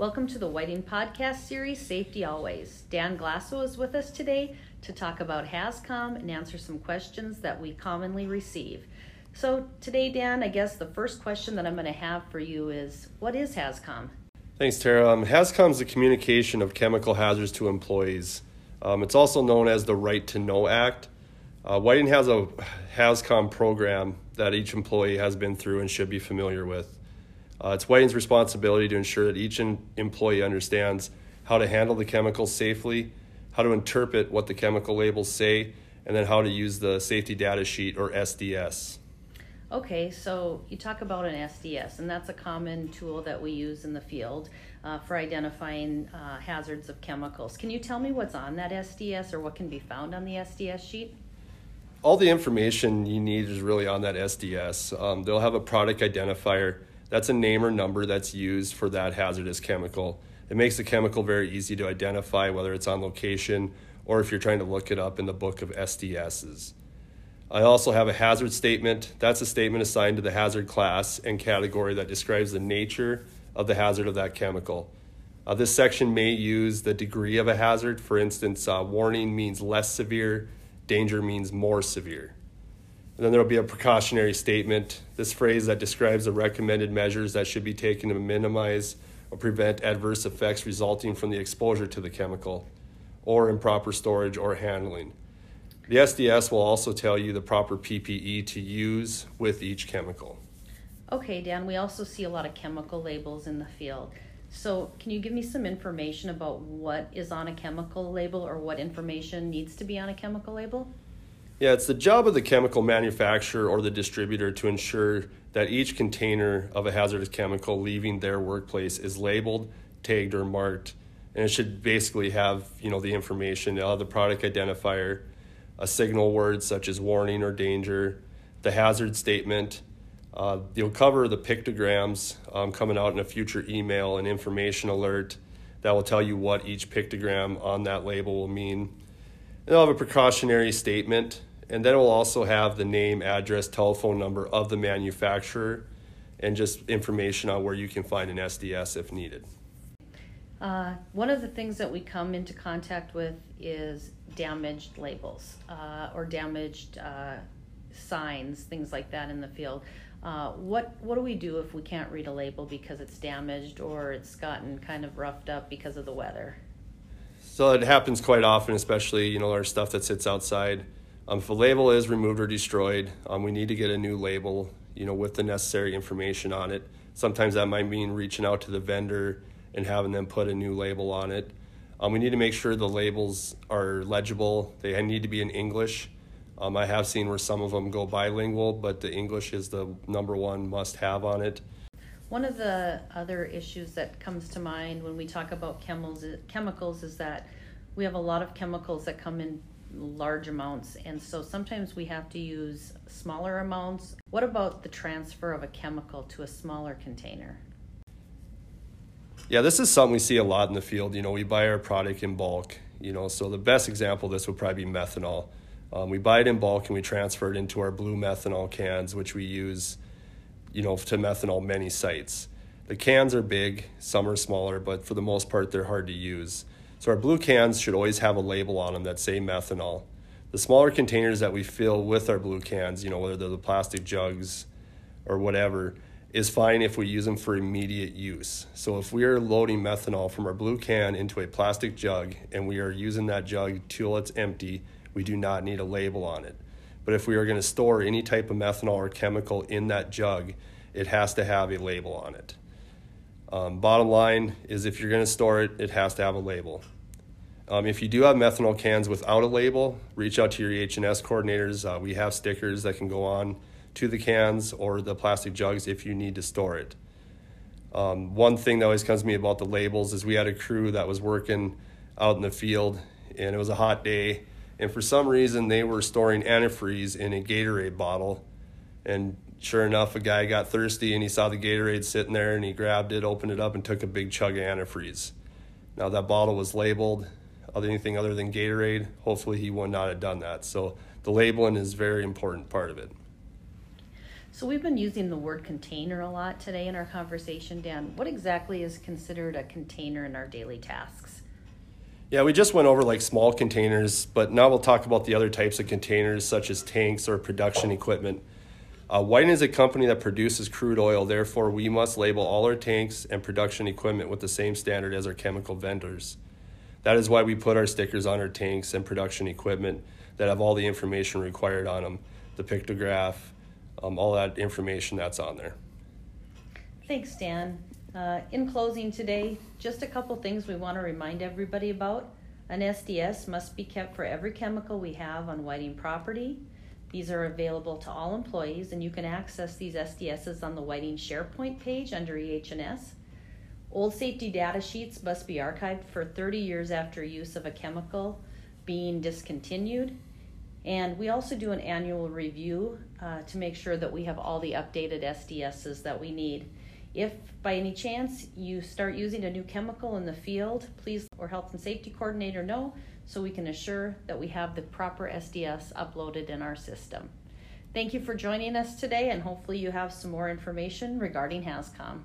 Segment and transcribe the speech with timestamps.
[0.00, 2.84] Welcome to the Whiting Podcast Series, Safety Always.
[2.88, 7.60] Dan Glasso is with us today to talk about HAZCOM and answer some questions that
[7.60, 8.86] we commonly receive.
[9.34, 12.70] So, today, Dan, I guess the first question that I'm going to have for you
[12.70, 14.08] is what is HAZCOM?
[14.58, 15.06] Thanks, Tara.
[15.06, 18.40] Um, HAZCOM is the communication of chemical hazards to employees.
[18.80, 21.08] Um, it's also known as the Right to Know Act.
[21.62, 22.48] Uh, Whiting has a
[22.96, 26.96] HAZCOM program that each employee has been through and should be familiar with.
[27.62, 31.10] Uh, it's Whiting's responsibility to ensure that each in- employee understands
[31.44, 33.12] how to handle the chemicals safely,
[33.52, 35.74] how to interpret what the chemical labels say,
[36.06, 38.98] and then how to use the safety data sheet or SDS.
[39.72, 43.84] Okay, so you talk about an SDS, and that's a common tool that we use
[43.84, 44.48] in the field
[44.82, 47.56] uh, for identifying uh, hazards of chemicals.
[47.56, 50.32] Can you tell me what's on that SDS or what can be found on the
[50.32, 51.14] SDS sheet?
[52.02, 55.00] All the information you need is really on that SDS.
[55.00, 56.78] Um, they'll have a product identifier
[57.10, 60.20] that's a name or number that's used for that hazardous chemical.
[60.48, 63.72] It makes the chemical very easy to identify whether it's on location
[64.04, 66.72] or if you're trying to look it up in the book of SDSs.
[67.50, 69.12] I also have a hazard statement.
[69.18, 73.24] That's a statement assigned to the hazard class and category that describes the nature
[73.56, 74.90] of the hazard of that chemical.
[75.46, 78.00] Uh, this section may use the degree of a hazard.
[78.00, 80.48] For instance, uh, warning means less severe,
[80.86, 82.34] danger means more severe.
[83.20, 87.34] And then there will be a precautionary statement, this phrase that describes the recommended measures
[87.34, 88.96] that should be taken to minimize
[89.30, 92.66] or prevent adverse effects resulting from the exposure to the chemical
[93.24, 95.12] or improper storage or handling.
[95.86, 100.38] The SDS will also tell you the proper PPE to use with each chemical.
[101.12, 104.14] Okay, Dan, we also see a lot of chemical labels in the field.
[104.48, 108.56] So, can you give me some information about what is on a chemical label or
[108.56, 110.90] what information needs to be on a chemical label?
[111.60, 115.94] Yeah, it's the job of the chemical manufacturer or the distributor to ensure that each
[115.94, 119.70] container of a hazardous chemical leaving their workplace is labeled,
[120.02, 120.94] tagged, or marked.
[121.34, 125.20] And it should basically have, you know, the information, uh, the product identifier,
[125.78, 128.22] a signal word such as warning or danger,
[128.62, 129.82] the hazard statement.
[130.32, 135.36] Uh, you'll cover the pictograms um, coming out in a future email and information alert
[135.82, 138.88] that will tell you what each pictogram on that label will mean.
[139.66, 143.68] And they'll have a precautionary statement and then it will also have the name, address,
[143.68, 145.86] telephone number of the manufacturer,
[146.40, 149.44] and just information on where you can find an SDS if needed.
[150.60, 156.10] Uh, one of the things that we come into contact with is damaged labels uh,
[156.14, 157.36] or damaged uh,
[157.92, 159.82] signs, things like that in the field.
[160.22, 163.80] Uh, what what do we do if we can't read a label because it's damaged
[163.80, 166.56] or it's gotten kind of roughed up because of the weather?
[167.40, 170.84] So it happens quite often, especially you know our stuff that sits outside.
[171.30, 174.16] Um, if a label is removed or destroyed, um, we need to get a new
[174.16, 176.82] label, you know, with the necessary information on it.
[177.14, 179.40] Sometimes that might mean reaching out to the vendor
[179.72, 181.52] and having them put a new label on it.
[182.00, 184.74] Um, we need to make sure the labels are legible.
[184.80, 186.10] They need to be in English.
[186.58, 189.86] Um, I have seen where some of them go bilingual, but the English is the
[190.08, 191.60] number one must have on it.
[192.28, 197.04] One of the other issues that comes to mind when we talk about chemicals, chemicals
[197.04, 197.46] is that
[197.94, 199.62] we have a lot of chemicals that come in
[199.94, 204.16] large amounts, and so sometimes we have to use smaller amounts.
[204.30, 207.58] What about the transfer of a chemical to a smaller container?
[209.48, 211.14] Yeah, this is something we see a lot in the field.
[211.14, 212.78] You know, we buy our product in bulk.
[213.00, 215.48] You know, so the best example of this would probably be methanol.
[215.92, 219.14] Um, we buy it in bulk and we transfer it into our blue methanol cans,
[219.14, 219.98] which we use,
[220.72, 222.48] you know, to methanol many sites.
[222.86, 226.12] The cans are big, some are smaller, but for the most part, they're hard to
[226.12, 226.64] use.
[227.00, 230.02] So our blue cans should always have a label on them that say methanol.
[230.50, 233.56] The smaller containers that we fill with our blue cans, you know, whether they're the
[233.56, 234.66] plastic jugs
[235.24, 235.94] or whatever,
[236.34, 238.66] is fine if we use them for immediate use.
[238.74, 242.68] So if we are loading methanol from our blue can into a plastic jug and
[242.68, 244.82] we are using that jug till it's empty,
[245.14, 246.54] we do not need a label on it.
[247.06, 250.10] But if we are going to store any type of methanol or chemical in that
[250.10, 250.52] jug,
[250.92, 252.56] it has to have a label on it.
[253.52, 256.38] Um, bottom line is if you're going to store it, it has to have a
[256.38, 256.82] label.
[257.68, 261.22] Um, if you do have methanol cans without a label, reach out to your EH&S
[261.22, 261.84] coordinators.
[261.84, 263.56] Uh, we have stickers that can go on
[263.94, 266.94] to the cans or the plastic jugs if you need to store it.
[267.94, 270.54] Um, one thing that always comes to me about the labels is we had a
[270.54, 271.76] crew that was working
[272.18, 273.00] out in the field
[273.36, 274.44] and it was a hot day
[274.78, 278.44] and for some reason they were storing antifreeze in a Gatorade bottle
[279.04, 282.64] and sure enough, a guy got thirsty and he saw the Gatorade sitting there and
[282.64, 285.30] he grabbed it, opened it up, and took a big chug of antifreeze.
[285.96, 287.28] Now, that bottle was labeled
[287.76, 289.06] anything other than Gatorade.
[289.20, 290.64] Hopefully, he would not have done that.
[290.64, 293.12] So, the labeling is a very important part of it.
[294.52, 297.80] So we've been using the word container a lot today in our conversation.
[297.80, 301.42] Dan, what exactly is considered a container in our daily tasks?
[302.30, 305.48] Yeah, we just went over like small containers, but now we'll talk about the other
[305.48, 308.42] types of containers, such as tanks or production equipment.
[309.10, 312.76] Uh, Whiting is a company that produces crude oil, therefore, we must label all our
[312.76, 316.36] tanks and production equipment with the same standard as our chemical vendors.
[317.02, 320.04] That is why we put our stickers on our tanks and production equipment
[320.36, 322.18] that have all the information required on them
[322.56, 323.34] the pictograph,
[324.00, 325.74] um, all that information that's on there.
[327.08, 327.82] Thanks, Dan.
[328.14, 332.28] Uh, in closing today, just a couple things we want to remind everybody about.
[332.68, 336.58] An SDS must be kept for every chemical we have on Whiting property.
[337.10, 341.16] These are available to all employees, and you can access these SDSs on the Whiting
[341.16, 343.14] SharePoint page under EH&S.
[343.92, 348.40] Old safety data sheets must be archived for 30 years after use of a chemical
[348.86, 350.16] being discontinued.
[350.84, 354.60] And we also do an annual review uh, to make sure that we have all
[354.60, 356.70] the updated SDSs that we need.
[357.14, 361.48] If by any chance you start using a new chemical in the field, please or
[361.48, 362.94] health and safety coordinator know
[363.26, 367.28] so we can assure that we have the proper SDS uploaded in our system.
[367.92, 372.20] Thank you for joining us today and hopefully you have some more information regarding HAZCOM.